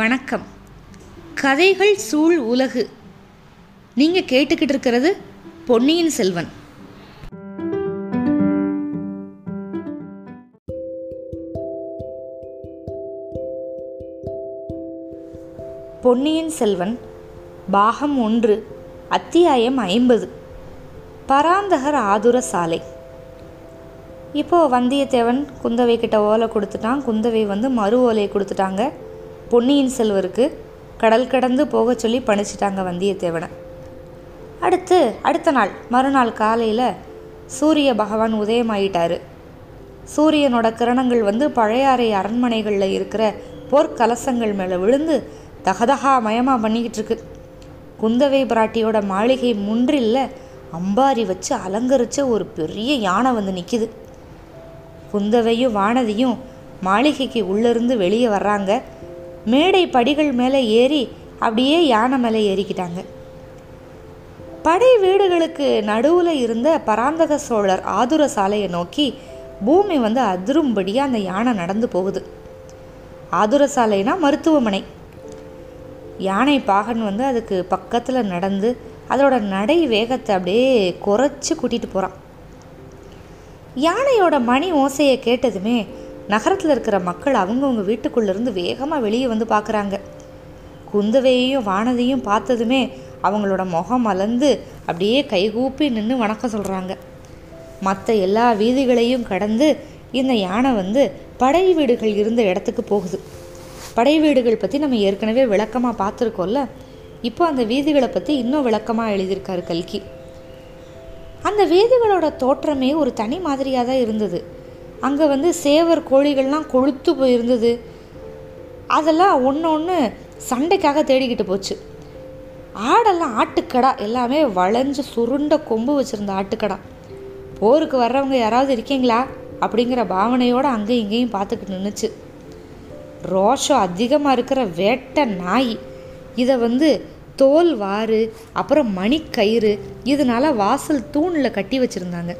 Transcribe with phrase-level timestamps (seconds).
[0.00, 0.42] வணக்கம்.
[1.34, 2.88] கதைகள் சூழ் உலகு.
[3.94, 5.16] நீங்கள் கேட்டுக்கிட்டு இருக்கிறது
[5.66, 6.48] பொன்னியின் செல்வன்.
[16.02, 16.98] பொன்னியின் செல்வன்
[17.70, 18.66] பாகம் ஒன்று
[19.08, 20.28] அத்தியாயம் ஐம்பது.
[21.28, 22.82] பராந்தகர் ஆதுர சாலை.
[24.32, 27.02] இப்போது வந்தியத்தேவன் குந்தவை கிட்ட ஓலை கொடுத்துட்டான்.
[27.08, 28.92] குந்தவை வந்து மறு ஓலையை கொடுத்துட்டாங்க.
[29.52, 30.44] பொன்னியின் செல்வருக்கு
[30.98, 33.48] கடல் கடந்து போக சொல்லி பணிச்சிட்டாங்க வந்தியத்தேவனை.
[34.66, 36.84] அடுத்து அடுத்த நாள் மறுநாள் காலையில்
[37.56, 39.16] சூரிய பகவான் உதயமாயிட்டாரு.
[40.14, 43.22] சூரியனோட கிரணங்கள் வந்து பழையாறை அரண்மனைகளில் இருக்கிற
[43.70, 45.16] போர்க்கலசங்கள் மேலே விழுந்து
[45.64, 47.18] தகதகா மயமாக பண்ணிக்கிட்டு இருக்கு
[48.02, 50.28] குந்தவை பிராட்டியோட மாளிகை முன்றில்ல
[50.80, 53.88] அம்பாரி வச்சு அலங்கரித்த ஒரு பெரிய யானை வந்து நிற்கிது
[55.12, 56.38] குந்தவையும் வானதியும்
[56.82, 58.72] மாளிகைக்கு உள்ளிருந்து வெளியே வர்றாங்க.
[59.46, 63.04] மேடை படிகள் மேலே ஏறி அப்படியே யானை மேலே ஏறிக்கிட்டாங்க.
[64.62, 69.14] படை வீடுகளுக்கு நடுவில் இருந்த பராந்தக சோழர் ஆதுர சாலையை நோக்கி
[69.64, 72.26] பூமி வந்து அதிரும்படியாக அந்த யானை நடந்து போகுது.
[73.30, 74.84] ஆதுர சாலைனா மருத்துவமனை.
[76.18, 78.76] யானை பாகன் வந்து அதுக்கு பக்கத்தில் நடந்து
[79.08, 82.16] அதோட நடை வேகத்தை அப்படியே குறைச்சி கூட்டிகிட்டு போகிறான்
[83.76, 85.86] யானையோட மணி ஓசையை கேட்டதுமே
[86.32, 89.96] நகரத்தில் இருக்கிற மக்கள் அவங்கவுங்க வீட்டுக்குள்ளேருந்து வேகமாக வெளியே வந்து பார்க்குறாங்க
[90.92, 92.82] குந்தவையையும் வானதையும் பார்த்ததுமே
[93.26, 94.50] அவங்களோட முகம் மலர்ந்து
[94.86, 96.92] அப்படியே கைகூப்பி நின்று வணக்கம் சொல்கிறாங்க
[97.86, 99.68] மற்ற எல்லா வீதிகளையும் கடந்து
[100.18, 101.02] இந்த யானை வந்து
[101.42, 103.18] படை வீடுகள் இருந்த இடத்துக்கு போகுது.
[103.96, 106.60] படை வீடுகள் பற்றி நம்ம ஏற்கனவே விளக்கமாக பார்த்துருக்கோம்ல.
[107.28, 110.00] இப்போ அந்த வீதிகளை பற்றி இன்னும் விளக்கமாக எழுதியிருக்காரு கல்கி.
[111.48, 114.40] அந்த வீதிகளோட தோற்றமே ஒரு தனி மாதிரியாக தான் இருந்தது.
[115.00, 117.80] அங்கே வந்து சேவர் கோழிகள்லாம் கொழுத்து போயிருந்தது.
[118.86, 120.12] அதெல்லாம் ஒன்று ஒன்று
[120.50, 121.74] சண்டைக்காக தேடிக்கிட்டு போச்சு.
[122.92, 126.78] ஆடெல்லாம் ஆட்டுக்கடா எல்லாமே வளைஞ்சு சுருண்ட கொம்பு வச்சுருந்த ஆட்டுக்கடா.
[127.60, 129.26] போருக்கு வர்றவங்க யாராவது இருக்கீங்களா?
[129.60, 132.08] அப்படிங்கிற பாவனையோடு அங்கேயும் இங்கேயும் பார்த்துக்கிட்டு நின்றுச்சு
[133.32, 135.78] ரோஷம் அதிகமாக இருக்கிற வேட்டை நாய்.
[136.34, 137.04] இதை வந்து
[137.36, 138.20] தோல் வாறு
[138.52, 142.32] அப்புறம் மணிக்கயிறு இதனால வாசல் தூணில் கட்டி வச்சுருந்தாங்க.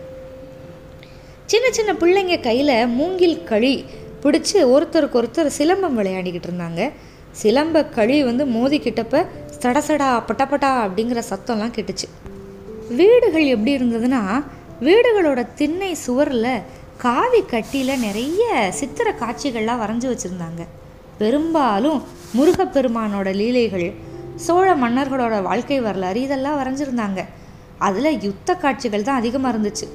[1.50, 3.84] சின்ன சின்ன பிள்ளைங்க கையில் மூங்கில் களி
[4.22, 6.81] பிடிச்சி ஒருத்தருக்கு ஒருத்தர் சிலம்பம் விளையாடிக்கிட்டு இருந்தாங்க.
[7.41, 9.22] சிலம்ப களி வந்து மோதிக்கிட்டப்ப
[9.62, 12.06] சடசடா பட்டப்பட்டா அப்படிங்கிற சத்தம்லாம் கெட்டுச்சு.
[12.99, 14.21] வீடுகள் எப்படி இருந்ததுன்னா
[14.89, 16.53] வீடுகளோட திண்ணை சுவரில்
[17.05, 18.44] காவி கட்டியில் நிறைய
[18.81, 20.65] சித்திர காட்சிகள்லாம் வரைஞ்சி வச்சுருந்தாங்க.
[21.22, 22.03] பெரும்பாலும்
[22.37, 23.89] முருகப்பெருமானோட லீலைகள்
[24.47, 27.22] சோழ மன்னர்களோட வாழ்க்கை வரலாறு இதெல்லாம் வரைஞ்சிருந்தாங்க.
[27.89, 29.89] அதில் யுத்த காட்சிகள் தான் அதிகமாக இருந்துச்சு.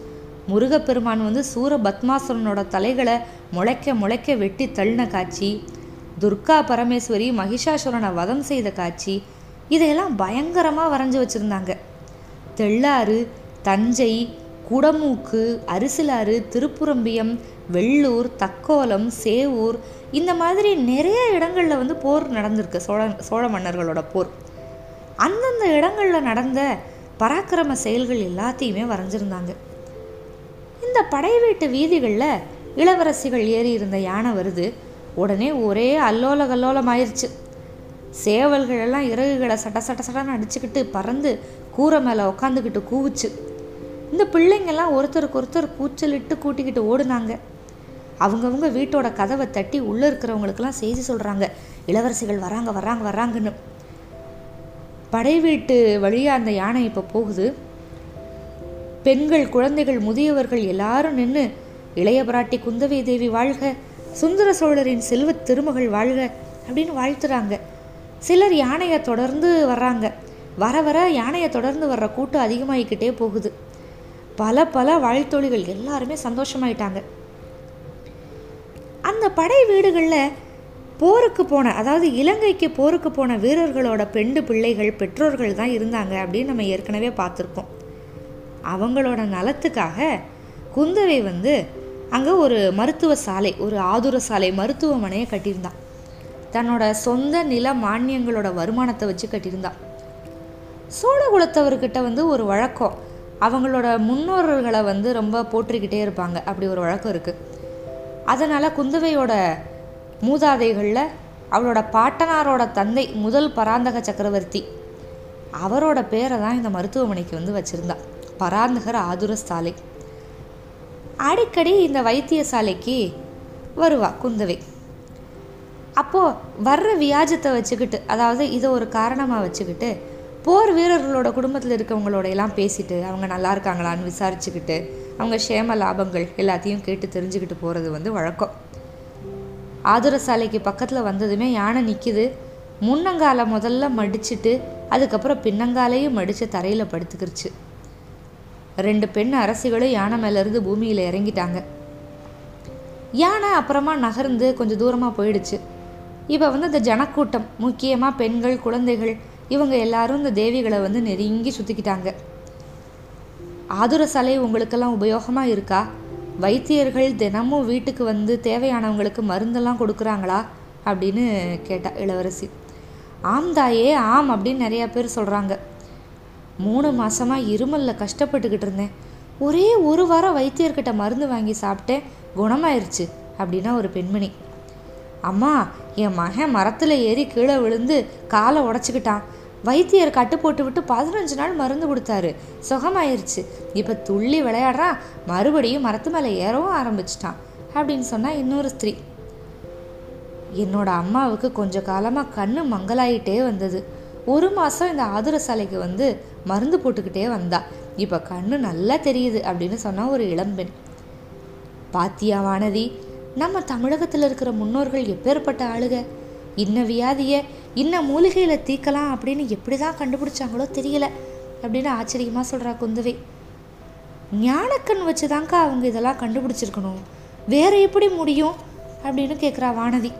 [0.48, 3.16] முருகப்பெருமான் வந்து சூர பத்மாசுரனோட தலைகளை
[3.52, 5.50] முளைக்க முளைக்க வெட்டி தள்ளின காட்சி
[6.24, 9.16] துர்கா பரமேஸ்வரி மகிஷாசுரனை வதம் செய்த காட்சி
[9.76, 11.72] இதையெல்லாம் பயங்கரமாக வரைஞ்சி வச்சுருந்தாங்க.
[12.56, 13.18] தெள்ளாறு
[13.68, 14.14] தஞ்சை
[14.70, 15.42] குடமூக்கு
[15.76, 17.34] அரிசிலாறு திருப்புரம்பியம்
[17.74, 19.78] வெள்ளூர் தக்கோலம் சேவூர்
[20.12, 24.30] இந்த மாதிரி நிறைய இடங்களில் வந்து போர் நடந்திருக்கு சோழ சோழ மன்னர்களோட போர்.
[25.26, 26.62] அந்தந்த இடங்களில் நடந்த
[27.22, 29.52] பராக்கிரம செயல்கள் எல்லாத்தையுமே வரைஞ்சிருந்தாங்க.
[30.96, 32.42] இந்த படை வீட்டு வீதிகளில்
[32.82, 34.66] இளவரசிகள் ஏறி இருந்த யானை வருது.
[35.16, 37.28] உடனே ஒரே அல்லோல கல்லோலம் ஆயிடுச்சு
[38.22, 41.40] சேவல்கள் எல்லாம் இறகுகளை சட்ட சட்ட சட்டன்னு அடிச்சுக்கிட்டு பறந்து
[41.76, 43.30] கூரை மேலே உக்காந்துக்கிட்டு கூவுச்சு.
[44.12, 47.36] இந்த பிள்ளைங்கெல்லாம் ஒருத்தருக்கு ஒருத்தர் கூச்சலிட்டு கூட்டிக்கிட்டு ஓடுனாங்க.
[48.20, 51.48] அவங்கவுங்க வீட்டோட கதவை தட்டி உள்ளே இருக்கிறவங்களுக்கெல்லாம் செய்தி சொல்கிறாங்க
[51.88, 53.54] இளவரசிகள் வராங்க வராங்க வராங்கன்னு.
[55.10, 57.65] படை வீட்டு வழியாக அந்த யானை இப்போ போகுது.
[59.06, 61.44] பெண்கள் குழந்தைகள் முதியவர்கள் எல்லாரும் நின்று
[61.96, 63.74] இளைய பிராட்டி குந்தவை தேவி வாழ்க
[64.12, 66.32] சுந்தர சோழரின் செல்வ திருமகள் வாழ்க
[66.68, 67.60] அப்படின்னு வாழ்த்துறாங்க.
[68.20, 70.12] சிலர் யானையை தொடர்ந்து வர்றாங்க.
[70.58, 73.54] வர வர யானையை தொடர்ந்து வர்ற கூட்டம் அதிகமாகிக்கிட்டே போகுது.
[74.36, 77.02] பல பல வாழ்த்தொழிகள் எல்லாருமே சந்தோஷமாயிட்டாங்க.
[79.02, 80.34] அந்த படை வீடுகளில்
[80.97, 87.08] போருக்கு போன அதாவது இலங்கைக்கு போருக்கு போன வீரர்களோட பெண்டு பிள்ளைகள் பெற்றோர்கள் தான் இருந்தாங்க அப்படின்னு நம்ம ஏற்கனவே
[87.08, 87.72] பார்த்துருக்கோம்.
[88.73, 90.08] அவங்களோட நலத்துக்காக
[90.76, 91.53] குந்தவை வந்து
[92.16, 95.79] அங்கே ஒரு மருத்துவ சாலை ஒரு ஆதுர சாலை மருத்துவமனையை கட்டியிருந்தான்
[96.53, 99.79] தன்னோட சொந்த நில மானியங்களோட வருமானத்தை வச்சு கட்டியிருந்தான்
[100.97, 102.96] சோழகுலத்தவர்கிட்ட வந்து ஒரு வழக்கம்.
[103.46, 106.38] அவங்களோட முன்னோர்களை வந்து ரொம்ப போற்றிக்கிட்டே இருப்பாங்க.
[106.50, 107.41] அப்படி ஒரு வழக்கம் இருக்குது
[108.34, 109.34] அதனால் குந்தவையோட
[110.28, 111.12] மூதாதைகளில்
[111.56, 114.62] அவளோட பாட்டனாரோட தந்தை முதல் பராந்தக சக்கரவர்த்தி.
[115.66, 117.97] அவரோட பேரை தான் இந்த மருத்துவமனைக்கு வந்து வச்சுருந்தா.
[118.40, 119.73] பராந்தகர் ஆதுர சாலை.
[121.29, 122.97] அடிக்கடி இந்த வைத்தியசாலைக்கு
[123.82, 124.58] வருவா குந்தவை.
[126.02, 129.90] அப்போது வர்ற வியாஜத்தை வச்சுக்கிட்டு அதாவது இதை ஒரு காரணமாக வச்சுக்கிட்டு
[130.46, 134.78] போர் வீரர்களோட குடும்பத்தில் இருக்கவங்களோட எல்லாம் பேசிட்டு அவங்க நல்லா இருக்காங்களான்னு விசாரிச்சுக்கிட்டு
[135.17, 138.53] அவங்க க்ஷேம லாபங்கள் எல்லாத்தையும் கேட்டு தெரிஞ்சுக்கிட்டு போகிறது வந்து வழக்கம்.
[139.93, 142.26] ஆதுர சாலைக்கு பக்கத்தில் வந்ததுமே யானை நிற்கிது
[142.81, 144.53] முன்னங்காலை முதல்ல மடிச்சுட்டு
[144.90, 147.49] அதுக்கப்புறம் பின்னங்காலையும் மடித்து தரையில் படுத்துக்கிருச்சு.
[148.78, 151.64] ரெண்டு பெண் அரசிகளும் யானை மேலேருந்து பூமியில் இறங்கிட்டாங்க.
[153.12, 155.60] யானை அப்புறமா நகர்ந்து கொஞ்சம் தூரமாக போயிடுச்சு.
[156.28, 159.14] இப்போ வந்து இந்த ஜனக்கூட்டம் முக்கியமாக பெண்கள் குழந்தைகள்
[159.50, 162.14] இவங்க எல்லாரும் இந்த தேவிகளை வந்து நெருங்கி சுற்றிக்கிட்டாங்க
[163.68, 165.82] ஆதுர சலை உங்களுக்கெல்லாம் உபயோகமாக இருக்கா?
[166.40, 170.40] வைத்தியர்கள் தினமும் வீட்டுக்கு வந்து தேவையானவங்களுக்கு மருந்தெல்லாம் கொடுக்குறாங்களா?
[170.86, 171.24] அப்படின்னு
[171.68, 172.50] கேட்டா இளவரசி.
[173.22, 175.54] ஆம் தாயே ஆம் அப்படின்னு நிறையா பேர் சொல்கிறாங்க
[176.57, 178.91] மூணு மாதமாக இருமலில் கஷ்டப்பட்டுக்கிட்டு இருந்தேன்.
[179.40, 182.03] ஒரே ஒரு வாரம் வைத்தியர்கிட்ட மருந்து வாங்கி சாப்பிட்டேன்.
[182.37, 183.05] குணமாயிருச்சு
[183.40, 184.31] அப்படின்னா ஒரு பெண்மணி.
[185.22, 189.22] அம்மா என் மகன் மரத்தில் ஏறி கீழே விழுந்து காலை உடச்சிக்கிட்டான்.
[189.63, 192.35] வைத்தியர் கட்டு போட்டு விட்டு பதினஞ்சு நாள் மருந்து கொடுத்தாரு.
[192.69, 193.46] சுகமாயிருச்சு.
[193.73, 197.40] இப்போ துள்ளி விளையாடுறான் மறுபடியும் மரத்து மேலே ஏறவும் ஆரம்பிச்சிட்டான்
[197.73, 198.96] அப்படின்னு சொன்னால் இன்னொரு ஸ்திரீ.
[200.53, 203.84] என்னோட அம்மாவுக்கு கொஞ்ச காலமாக கண்ணு மங்கலாயிட்டே வந்தது.
[204.25, 207.59] ஒரு மாதம் இந்த ஆதுர சாலைக்கு வந்து மருந்து போட்டுக்கிட்டே வந்தா.
[208.03, 210.74] இப்போ கண்ணு நல்லா தெரியுது அப்படின்னு சொன்னால் ஒரு இளம்பெண்
[211.96, 212.86] பாத்தியா வானதி
[213.42, 215.96] நம்ம தமிழகத்தில் இருக்கிற முன்னோர்கள் எப்பேற்பட்ட ஆளுக?
[216.64, 217.40] இன்ன வியாதியை
[217.82, 221.06] இன்ன மூலிகையில் தீக்கலாம் அப்படின்னு எப்படி தான் கண்டுபிடிச்சாங்களோ தெரியல
[221.64, 223.14] அப்படின்னு ஆச்சரியமாக சொல்கிறா குந்தவை.
[224.46, 227.02] ஞானக்கண் வச்சு தாங்க்கா அவங்க இதெல்லாம் கண்டுபிடிச்சிருக்கணும்.
[227.53, 228.56] வேற எப்படி முடியும்
[229.06, 230.12] அப்படின்னு கேட்குறா வானதி.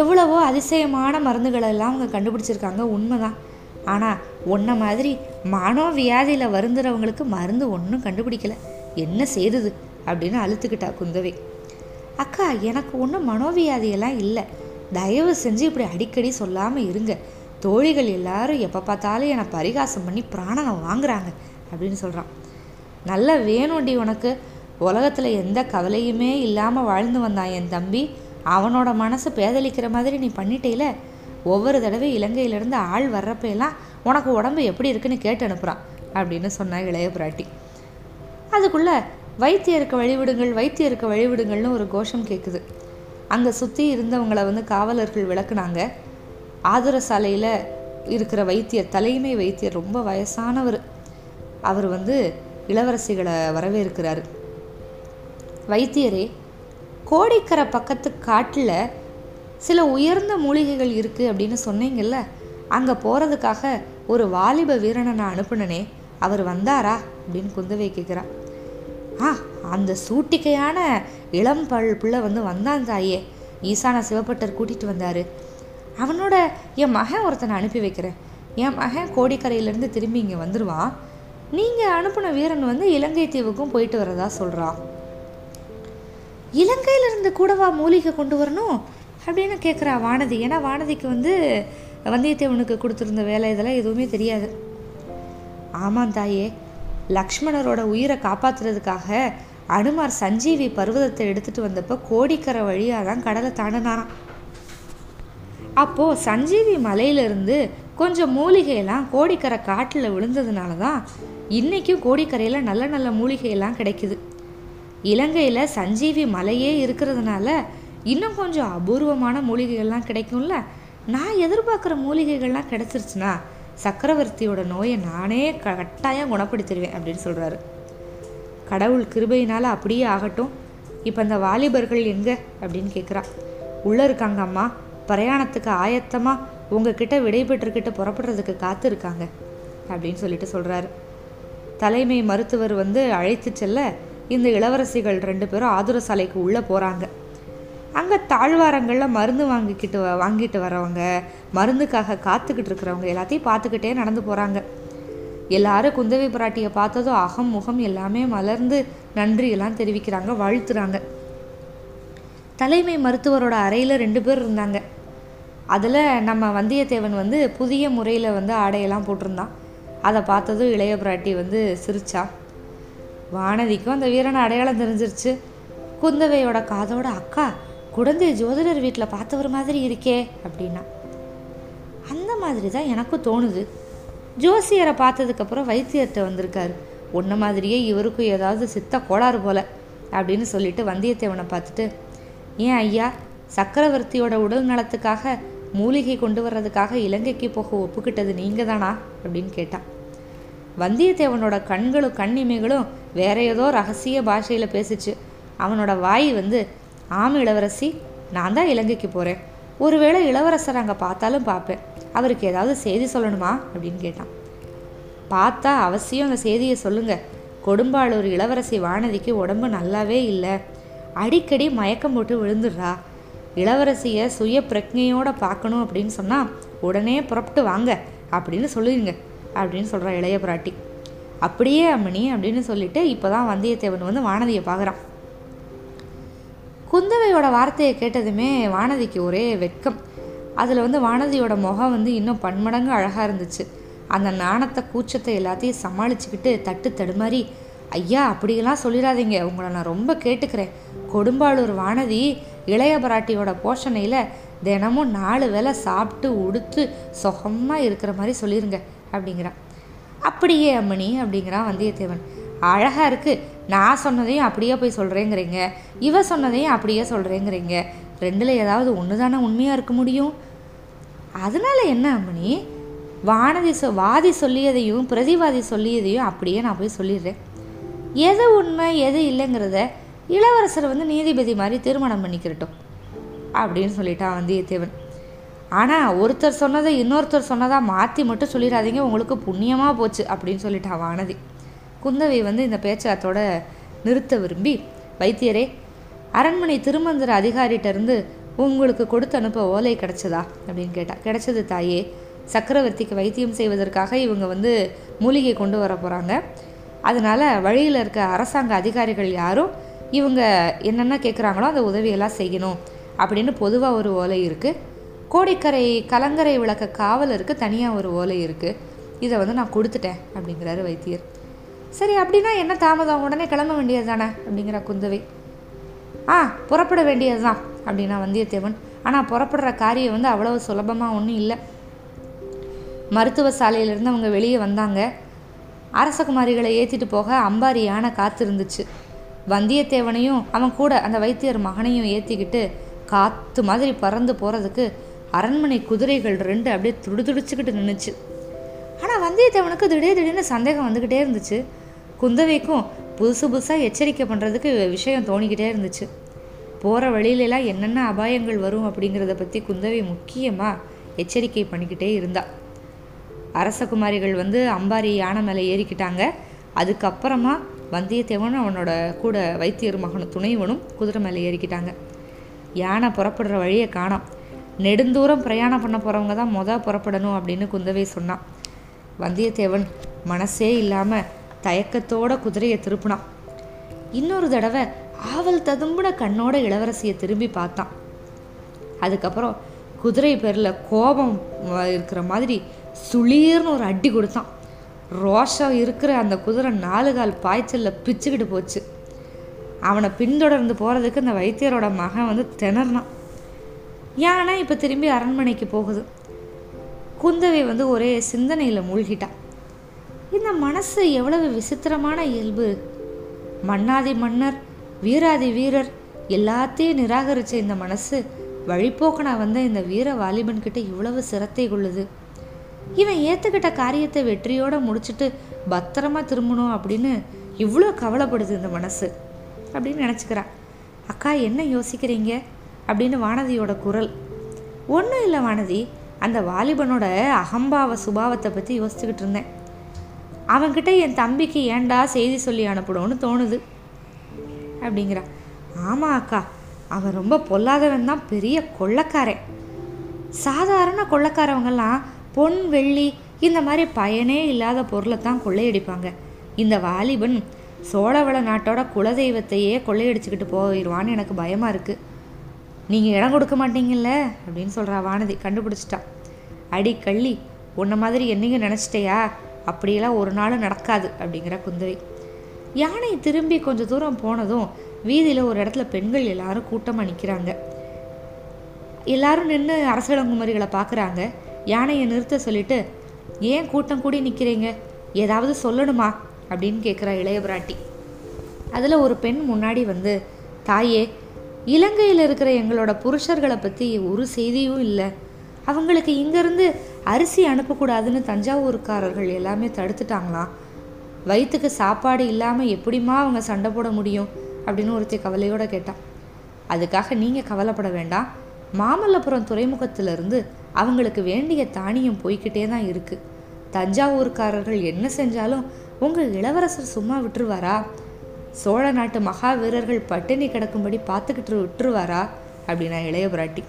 [0.00, 3.36] எவ்வளவோ அதிசயமான மருந்துகளை எல்லாம் அவங்க கண்டுபிடிச்சிருக்காங்க உண்மைதான்.
[3.88, 5.12] ஆனால் உன்ன மாதிரி
[5.50, 8.54] மனோவியாதியில் வருந்துறவங்களுக்கு மருந்து ஒன்றும் கண்டுபிடிக்கல.
[8.94, 9.70] என்ன செய்தது?
[10.06, 11.32] அப்படின்னு அழுத்துக்கிட்டா குந்தவை.
[12.16, 14.44] அக்கா எனக்கு ஒன்றும் மனோவியாதியெல்லாம் இல்லை.
[14.92, 17.16] தயவு செஞ்சு இப்படி அடிக்கடி சொல்லாமல் இருங்க.
[17.60, 21.30] தோழிகள் எல்லாரும் எப்போ பார்த்தாலும் என்னை பரிகாசம் பண்ணி பிராணனை வாங்குறாங்க
[21.70, 22.30] அப்படின்னு சொல்கிறான்
[23.04, 24.30] நல்ல வேணும்டி உனக்கு.
[24.78, 28.02] உலகத்தில் எந்த கவலையுமே இல்லாமல் வாழ்ந்து வந்தான் என் தம்பி.
[28.46, 30.84] அவனோட மனசு பேதலிக்கிற மாதிரி நீ பண்ணிட்டேல.
[31.44, 33.72] ஒவ்வொரு தடவை இலங்கையிலேருந்து ஆள் வர்றப்ப எல்லாம்
[34.04, 35.76] உனக்கு உடம்பு எப்படி இருக்குன்னு கேட்டு அனுப்புகிறான்
[36.14, 37.44] அப்படின்னு சொன்னா இளைய பிராட்டி.
[38.50, 38.92] அதுக்குள்ளே
[39.40, 42.62] வைத்தியருக்கு வழிவிடுங்கள் வைத்தியருக்கு வழிவிடுங்கள்னு ஒரு கோஷம் கேட்குது
[43.28, 45.92] அங்கே சுற்றி இருந்தவங்களை வந்து காவலர்கள் விளக்குனாங்க.
[46.62, 47.62] ஆதுர சாலையில்
[48.04, 50.80] இருக்கிற வைத்தியர் தலைமை வைத்தியர் ரொம்ப வயசானவர்.
[51.62, 52.34] அவர் வந்து
[52.68, 54.22] இளவரசிகளை வரவேற்கிறாரு.
[55.68, 56.30] வைத்தியரே
[57.04, 58.90] கோடிக்கரை பக்கத்து காட்டில்
[59.66, 62.18] சில உயர்ந்த மூலிகைகள் இருக்குது அப்படின்னு சொன்னீங்கல்ல
[62.76, 63.62] அங்கே போகிறதுக்காக
[64.12, 65.80] ஒரு வாலிப வீரனை நான் அனுப்புனனே
[66.26, 68.22] அவர் வந்தாரா அப்படின்னு குந்தவை கேட்குறா
[69.26, 69.30] ஆ
[69.74, 70.78] அந்த சூட்டிக்கையான
[71.38, 73.18] இளம் பல் பிள்ளை வந்து வந்தான் தாயே
[73.70, 75.22] ஈசான சிவப்பட்டர் கூட்டிகிட்டு வந்தார்.
[76.02, 76.34] அவனோட
[76.82, 78.16] என் மகன் ஒருத்தனை அனுப்பி வைக்கிறேன்.
[78.64, 80.92] என் மகன் கோடிக்கரையிலேருந்து திரும்பி இங்கே வந்துடுவான்
[81.58, 84.78] நீங்கள் அனுப்பின வீரன் வந்து இலங்கை தீவுக்கும் போயிட்டு வரதா சொல்கிறான்
[86.62, 88.76] இலங்கையிலிருந்து கூடவா மூலிகை கொண்டு வரணும்?
[89.26, 90.36] அப்படின்னு கேட்குறா வானதி.
[90.46, 91.32] ஏன்னா வானதிக்கு வந்து
[92.14, 94.48] வந்தியத்தேவனுக்கு கொடுத்துருந்த வேலை இதெல்லாம் எதுவுமே தெரியாது.
[95.86, 96.46] ஆமாம் தாயே.
[97.18, 99.18] லக்ஷ்மணரோட உயிரை காப்பாற்றுறதுக்காக
[99.76, 104.12] அனுமார் சஞ்சீவி பர்வதத்தை எடுத்துகிட்டு வந்தப்போ கோடிக்கரை வழியாக தான் கடலை தாண்டினாராம்.
[105.82, 107.56] அப்போது சஞ்சீவி மலையிலிருந்து
[108.00, 111.00] கொஞ்சம் மூலிகையெல்லாம் கோடிக்கரை காட்டில் விழுந்ததுனால தான்
[111.58, 114.16] இன்றைக்கும் கோடிக்கரையில் நல்ல நல்ல மூலிகையெல்லாம் கிடைக்குது.
[115.12, 117.48] இலங்கையில் சஞ்சீவி மலையே இருக்கிறதுனால
[118.04, 120.62] இன்னும் கொஞ்சம் அபூர்வமான மூலிகைகள்லாம் கிடைக்கும்ல?
[121.06, 123.40] நான் எதிர்பார்க்குற மூலிகைகள்லாம் கிடச்சிருச்சுன்னா
[123.84, 127.56] சக்கரவர்த்தியோட நோயை நானே கட்டாயம் குணப்படுத்திடுவேன் அப்படின்னு சொல்கிறாரு
[128.68, 130.50] கடவுள் கிருபையினால் அப்படியே ஆகட்டும்.
[131.04, 132.38] இப்போ இந்த வாலிபர்கள் எங்கே?
[132.60, 133.22] அப்படின்னு கேட்குறா
[133.82, 134.70] உள்ளே இருக்காங்க அம்மா.
[135.08, 136.38] பிரயாணத்துக்கு ஆயத்தமாக
[136.70, 139.26] உங்ககிட்ட விடைபெற்றுக்கிட்ட புறப்படுறதுக்கு காத்து இருக்காங்க
[139.90, 140.88] அப்படின்னு சொல்லிட்டு சொல்கிறாரு
[141.78, 143.92] தலைமை மருத்துவர் வந்து அழைத்து செல்ல
[144.28, 147.08] இந்த இளவரசிகள் ரெண்டு பேரும் ஆதுர சாலைக்கு உள்ளே போகிறாங்க
[147.98, 151.22] அங்கே தாழ்வாரங்களில் மருந்து வாங்கிக்கிட்டு வ- வாங்கிட்டு வரவங்க
[151.54, 154.62] மருந்துக்காக காத்துக்கிட்டு இருக்கிறவங்க எல்லாத்தையும் பார்த்துக்கிட்டே நடந்து போகிறாங்க
[155.48, 158.86] எல்லாரும் குந்தவை பிராட்டியை பார்த்ததும் அகம் முகம் எல்லாமே மலர்ந்து
[159.16, 161.02] நன்றியெல்லாம் தெரிவிக்கிறாங்க வாழ்த்துறாங்க.
[162.56, 164.82] தலைமை மருத்துவரோட அறையில் ரெண்டு பேர் இருந்தாங்க.
[165.66, 169.48] அதில் நம்ம வந்தியத்தேவன் வந்து புதிய முறையில் வந்து ஆடையெல்லாம் போட்டிருந்தான்.
[170.02, 172.26] அதை பார்த்ததும் இளைய பிராட்டி வந்து சிரிச்சா.
[173.34, 175.38] வானதிக்கும் அந்த வீரனை அடையாளம் தெரிஞ்சிருச்சு.
[176.02, 177.50] குந்தவையோட காதோட அக்கா
[177.92, 180.82] குழந்தை ஜோதிடர் வீட்டில் பார்த்தவர் மாதிரி இருக்கே அப்படின்னா
[182.12, 183.62] அந்த மாதிரி தான் எனக்கும் தோணுது.
[184.38, 186.74] ஜோசியரை பார்த்ததுக்கப்புறம் வைத்தியர்கிட்ட வந்திருக்காரு.
[187.12, 189.64] உன்ன மாதிரியே இவருக்கும் ஏதாவது சித்த கோளாறு போல
[190.12, 191.92] அப்படின்னு சொல்லிட்டு வந்தியத்தேவனை பார்த்துட்டு
[192.56, 193.12] ஏன் ஐயா
[193.56, 195.38] சக்கரவர்த்தியோட உடல் நலத்துக்காக
[195.72, 199.86] மூலிகை கொண்டு வர்றதுக்காக இலங்கைக்கு போக ஒப்புக்கிட்டது நீங்க தானா அப்படின்னு கேட்டான்.
[200.78, 205.14] வந்தியத்தேவனோட கண்களும் கண்ணிமைகளும் வேற ஏதோ ரகசிய பாஷையில் பேசிச்சு.
[205.58, 206.66] அவனோட வாய் வந்து
[207.08, 208.00] ஆம் இளவரசி
[208.32, 209.36] நான் தான் இலங்கைக்கு போகிறேன்
[209.78, 211.78] ஒருவேளை இளவரசர் அங்கே பார்த்தாலும் பார்ப்பேன்.
[212.12, 213.60] அவருக்கு ஏதாவது செய்தி சொல்லணுமா?
[213.74, 214.26] அப்படின்னு கேட்டான்.
[215.30, 217.18] பார்த்தா அவசியம் அந்த செய்தியை சொல்லுங்க.
[217.66, 220.58] கொடும்பாளூர் இளவரசி வானதிக்கு உடம்பு நல்லாவே இல்லை.
[221.14, 222.96] அடிக்கடி மயக்கம் போட்டு விழுந்துடுறா.
[223.56, 226.48] இளவரசியை சுய பிரக்ஞையோட பார்க்கணும் அப்படின்னு சொன்னால்
[226.80, 227.98] உடனே புறப்பட்டு வாங்க
[228.30, 229.14] அப்படின்னு சொல்லுவீங்க
[229.54, 230.72] அப்படின்னு சொல்கிறா இளைய பிராட்டி.
[231.40, 234.96] அப்படியே அம்மணி அப்படின்னு சொல்லிட்டு இப்போ தான் வந்தியத்தேவன் வந்து வானதியை பார்க்குறான்.
[236.90, 239.96] குந்தவையோட வார்த்தையை கேட்டதுமே வானதிக்கு ஒரே வெட்கம்.
[240.60, 243.64] அதில் வந்து வானதியோட முகம் வந்து இன்னும் பன்மடங்கு அழகாக இருந்துச்சு.
[244.14, 247.40] அந்த நாணத்தை கூச்சத்தை எல்லாத்தையும் சமாளிச்சுக்கிட்டு தட்டு தடுமாறி
[247.98, 249.36] ஐயா அப்படியெல்லாம் சொல்லிடாதீங்க.
[249.48, 250.72] உங்களை நான் ரொம்ப கேட்டுக்கிறேன்.
[251.12, 252.22] கொடும்பாளூர் வானதி
[252.74, 254.28] இளைய பராட்டியோட போஷணையில்
[254.62, 256.82] தினமும் நாலு வேலை சாப்பிட்டு உடுத்து
[257.22, 258.80] சுகமாக இருக்கிற மாதிரி சொல்லிடுங்க
[259.12, 259.60] அப்படிங்கிறான்.
[260.30, 262.24] அப்படியே அம்மணி அப்படிங்கிறான் வந்தியத்தேவன்.
[262.72, 265.58] அழகாக இருக்குது நான் சொன்னதையும் அப்படியே போய் சொல்கிறேங்கிறீங்க
[266.08, 267.74] இவ சொன்னதையும் அப்படியே சொல்கிறேங்கிறீங்க
[268.20, 270.32] ரெண்டில் ஏதாவது ஒன்று தானே உண்மையாக இருக்க முடியும்?
[271.44, 272.50] அதனால என்ன அம்மணி?
[273.28, 277.38] வானதி சொ வாதி சொல்லியதையும் பிரதிவாதி சொல்லியதையும் அப்படியே நான் போய் சொல்லிடுறேன்.
[278.28, 279.78] எது உண்மை எது இல்லைங்கிறத
[280.36, 282.74] இளவரசர் வந்து நீதிபதி மாதிரி திருமணம் பண்ணிக்கிறட்டும்
[283.60, 284.94] அப்படின்னு சொல்லிட்டான் வந்தியத்தேவன்.
[285.80, 291.36] ஆனால் ஒருத்தர் சொன்னதை இன்னொருத்தர் சொன்னதாக மாற்றி மட்டும் சொல்லிடாதீங்க உங்களுக்கு புண்ணியமாக போச்சு அப்படின்னு சொல்லிட்டான் வானதி.
[292.04, 293.38] குந்தவை வந்து இந்த பேச்சாத்தோட
[294.04, 294.74] நிறுத்த விரும்பி
[295.20, 295.64] வைத்தியரே
[296.32, 298.16] அரண்மனை திருமந்திர அதிகாரிட்டருந்து
[298.56, 300.40] உங்களுக்கு கொடுத்து அனுப்ப ஓலை கிடைச்சதா?
[300.68, 302.00] அப்படின்னு கேட்டா கிடைச்சது தாயே.
[302.52, 304.72] சக்கரவர்த்திக்கு வைத்தியம் செய்வதற்காக இவங்க வந்து
[305.18, 306.42] மூலிகை கொண்டு வர போகிறாங்க
[307.02, 309.72] அதனால் வழியில் இருக்க அரசாங்க அதிகாரிகள் யாரும்
[310.10, 310.42] இவங்க
[310.80, 312.78] என்னென்ன கேட்குறாங்களோ அந்த உதவியெல்லாம் செய்யணும்.
[313.18, 314.78] அப்படின்னு பொதுவாக ஒரு ஓலை இருக்குது
[315.28, 318.76] கோடிக்கரை கலங்கரை விளக்க காவலருக்கு தனியாக ஒரு ஓலை இருக்குது
[319.20, 321.24] இதை வந்து நான் கொடுத்துட்டேன் அப்படிங்கிறாரு வைத்தியர்.
[321.96, 323.22] சரி அப்படின்னா என்ன தாமதம்?
[323.26, 325.20] உடனே கிளம்ப வேண்டியது தானே அப்படிங்கிற குந்தவை.
[326.34, 326.36] ஆ
[326.70, 328.76] புறப்பட வேண்டியது தான் அப்படின்னா வந்தியத்தேவன்.
[329.06, 331.56] ஆனால் புறப்படுற காரியம் வந்து அவ்வளவு சுலபமாக ஒன்றும் இல்லை.
[333.16, 335.00] மருத்துவ சாலையிலேருந்து அவங்க வெளியே வந்தாங்க.
[336.00, 338.82] அரசகுமாரிகளை ஏற்றிட்டு போக அம்பாரி யானை காத்திருந்துச்சு.
[339.52, 342.62] வந்தியத்தேவனையும் அவன் கூட அந்த வைத்தியர் மகனையும் ஏற்றிக்கிட்டு
[343.12, 344.84] காற்று மாதிரி பறந்து போகிறதுக்கு
[345.38, 348.12] அரண்மனை குதிரைகள் ரெண்டு அப்படியே துடிதுடிச்சுக்கிட்டு நின்றுச்சு
[349.02, 351.58] ஆனால் வந்தியத்தேவனுக்கு திடீர் திடீர்னு சந்தேகம் வந்துக்கிட்டே இருந்துச்சு.
[352.20, 352.84] குந்தவைக்கும்
[353.18, 356.04] புதுசு புதுசாக எச்சரிக்கை பண்ணுறதுக்கு விஷயம் தோணிக்கிட்டே இருந்துச்சு.
[356.82, 360.80] போகிற வழியிலலாம் என்னென்ன அபாயங்கள் வரும் அப்படிங்கிறத பற்றி குந்தவை முக்கியமாக
[361.22, 362.42] எச்சரிக்கை பண்ணிக்கிட்டே இருந்தா.
[363.60, 366.22] அரசகுமாரிகள் வந்து அம்பாரி யானை மேலே ஏறிக்கிட்டாங்க.
[366.80, 367.54] அதுக்கப்புறமா
[367.94, 368.90] வந்தியத்தேவனும் அவனோட
[369.22, 371.92] கூட வைத்தியர் மகனும் துணைவனும் குதிரை மேலே ஏறிக்கிட்டாங்க.
[372.82, 374.26] யானை புறப்படுற வழியை காணாம்.
[374.86, 378.42] நெடுந்தூரம் பிரயாணம் பண்ண போகிறவங்க தான் மொதல் புறப்படணும் அப்படின்னு குந்தவை சொன்னான்.
[379.22, 379.86] வந்தியத்தேவன்
[380.24, 381.26] மனசே இல்லாமல்
[381.62, 383.24] தயக்கத்தோட குதிரையை திருப்பினான்
[384.12, 384.82] இன்னொரு தடவை
[385.34, 387.90] ஆவல் ததும்புன கண்ணோட இளவரசியை திரும்பி பார்த்தான்.
[389.00, 389.56] அதுக்கப்புறம்
[390.02, 391.34] குதிரை பேரில் கோபம்
[391.94, 392.56] இருக்கிற மாதிரி
[393.08, 394.48] சுளீர்னு ஒரு அடி கொடுத்தான்.
[395.24, 398.82] ரோஷம் இருக்கிற அந்த குதிரை நாலு கால் பாய்ச்சலில் பிச்சுக்கிட்டு போச்சு.
[399.80, 403.10] அவனை பின்தொடர்ந்து போகிறதுக்கு அந்த வைத்தியரோட மகன் வந்து திணறினான்.
[404.16, 406.04] யானை இப்போ திரும்பி அரண்மனைக்கு போகுது?
[407.22, 409.36] குந்தவை வந்து ஒரே சிந்தனையில் மூழ்கிட்டான்
[410.36, 412.66] இந்த மனசு எவ்வளவு விசித்திரமான இயல்பு?
[413.62, 414.56] மன்னாதி மன்னர்
[415.02, 415.88] வீராதி வீரர்
[416.28, 418.24] எல்லாத்தையும் நிராகரித்த இந்த மனசு
[418.66, 422.06] வழிபோக்கனா வந்த இந்த வீர வாலிபன் கிட்ட இவ்வளவு சிரத்தை கொள்ளுது.
[422.94, 425.32] இவன் ஏற்றுக்கிட்ட காரியத்தை வெற்றியோட முடிச்சுட்டு
[425.70, 427.12] பத்திரமா திரும்பணும் அப்படின்னு
[427.58, 429.12] இவ்வளோ கவலைப்படுது இந்த மனசு
[429.72, 430.50] அப்படின்னு நினச்சிக்கிறான்
[431.06, 432.42] அக்கா என்ன யோசிக்கிறீங்க?
[432.86, 434.10] அப்படின்னு வானதியோட குரல்.
[434.86, 435.86] ஒன்றும் இல்லை வானதி.
[436.18, 437.06] அந்த வாலிபனோட
[437.42, 439.56] அகம்பாவ சுபாவத்தை பற்றி யோசிச்சுக்கிட்டு இருந்தேன்.
[440.54, 443.58] அவன்கிட்ட என் தம்பிக்கு ஏண்டா செய்தி சொல்லி அனுப்பணும்னு தோணுது.
[444.84, 445.22] அப்படிங்கிறா.
[445.90, 446.40] ஆமாம் அக்கா
[446.96, 449.42] அவன் ரொம்ப பொல்லாதவன் தான் பெரிய கொள்ளக்காரன்.
[450.44, 451.98] சாதாரண கொள்ளக்காரவங்கெல்லாம்
[452.36, 453.06] பொன் வெள்ளி
[453.46, 456.08] இந்த மாதிரி பயனே இல்லாத பொருளை தான் கொள்ளையடிப்பாங்க.
[456.62, 457.36] இந்த வாலிபன்
[457.90, 462.04] சோழவள நாட்டோட குலதெய்வத்தையே கொள்ளையடிச்சுக்கிட்டு போயிடுவான்னு எனக்கு பயமாக இருக்குது
[462.92, 464.10] நீங்கள் இடம் கொடுக்க மாட்டீங்கல்ல?
[464.46, 466.00] அப்படின்னு சொல்கிறா வானதி கண்டுபிடிச்சிட்டா.
[466.76, 467.34] அடி கள்ளி
[467.82, 469.20] உன்ன மாதிரி என்னையும் நினச்சிட்டையா?
[469.72, 471.96] அப்படியெல்லாம் ஒரு நாள் நடக்காது அப்படிங்கிற குந்தவை.
[472.74, 474.66] யானை திரும்பி கொஞ்சம் தூரம் போனதும்
[475.04, 477.50] வீதியில் ஒரு இடத்துல பெண்கள் எல்லாரும் கூட்டமாக நிற்கிறாங்க
[479.04, 481.20] எல்லாரும் நின்று அரசலங்குமரிகளை பார்க்குறாங்க
[481.64, 482.78] யானையை நிறுத்த சொல்லிட்டு
[483.40, 484.68] ஏன் கூட்டம் கூடி நிற்கிறீங்க
[485.12, 486.08] ஏதாவது சொல்லணுமா?
[486.50, 487.76] அப்படின்னு கேட்குறா இளைய பிராட்டி.
[488.72, 490.14] அதில் ஒரு பெண் முன்னாடி வந்து
[490.62, 491.02] தாயே
[491.64, 495.08] இலங்கையில் இருக்கிற எங்களோட புருஷர்களை பற்றி ஒரு செய்தியும் இல்லை.
[495.64, 496.66] அவங்களுக்கு இங்கேருந்து
[497.04, 500.48] அரிசி அனுப்பக்கூடாதுன்னு தஞ்சாவூர்காரர்கள் எல்லாமே தடுத்துட்டாங்களாம்
[501.24, 504.28] வயிற்றுக்கு சாப்பாடு இல்லாமல் எப்படிமா அவங்க சண்டை போட முடியும்?
[504.66, 505.96] அப்படின்னு ஒருத்தி கவலையோடு கேட்டான்
[506.68, 508.28] அதுக்காக நீங்கள் கவலைப்பட வேண்டாம்.
[508.78, 513.18] மாமல்லபுரம் துறைமுகத்திலிருந்து அவங்களுக்கு வேண்டிய தானியம் போய்கிட்டே தான் இருக்குது
[513.72, 515.64] தஞ்சாவூர்காரர்கள் என்ன செஞ்சாலும்
[515.98, 517.82] உங்கள் இளவரசர் சும்மா விட்டுருவாரா?
[518.50, 522.28] சோழ நாட்டு மகா வீரர்கள் பட்டினி கிடக்கும்படி பார்த்துக்கிட்டு விட்டுருவாரா?
[522.66, 523.64] அப்படின்னா இளைய பிராட்டி.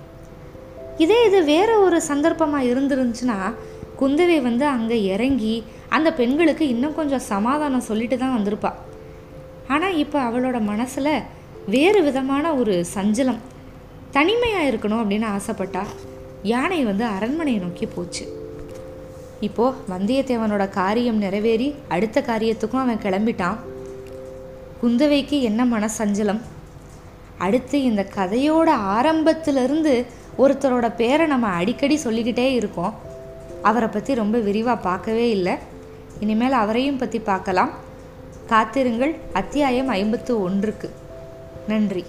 [1.03, 3.37] இதே இது வேற ஒரு சந்தர்ப்பமாக இருந்துருந்துச்சுன்னா
[3.99, 5.53] குந்தவை வந்து அங்கே இறங்கி
[5.95, 8.71] அந்த பெண்களுக்கு இன்னும் கொஞ்சம் சமாதானம் சொல்லிட்டு தான் வந்திருப்பா.
[9.73, 11.13] ஆனால் இப்போ அவளோட மனசில்
[11.75, 13.41] வேறு விதமான ஒரு சஞ்சலம்
[14.11, 15.83] தனிமையாக இருக்கணும் அப்படின்னு ஆசைப்பட்டா
[16.51, 18.23] யானை வந்து அரண்மனையை நோக்கி போச்சு.
[19.47, 23.59] இப்போது வந்தியத்தேவனோட காரியம் நிறைவேறி அடுத்த காரியத்துக்கும் அவன் கிளம்பிட்டான்.
[24.81, 26.41] குந்தவைக்கு என்ன மனசஞ்சலம்?
[27.39, 30.05] அடுத்து இந்த கதையோட ஆரம்பத்திலிருந்து
[30.37, 32.93] ஒருத்தரோட பேரை நம்ம அடிக்கடி சொல்லிக்கிட்டே இருக்கோம்.
[33.61, 35.55] அவரை பற்றி ரொம்ப விரிவாக பார்க்கவே இல்லை.
[36.19, 37.71] இனிமேல் அவரையும் பற்றி பார்க்கலாம்.
[38.47, 39.15] காத்திருங்கள்.
[39.33, 40.89] அத்தியாயம் ஐம்பத்து ஒன்றுக்கு.
[41.67, 42.05] நன்றி.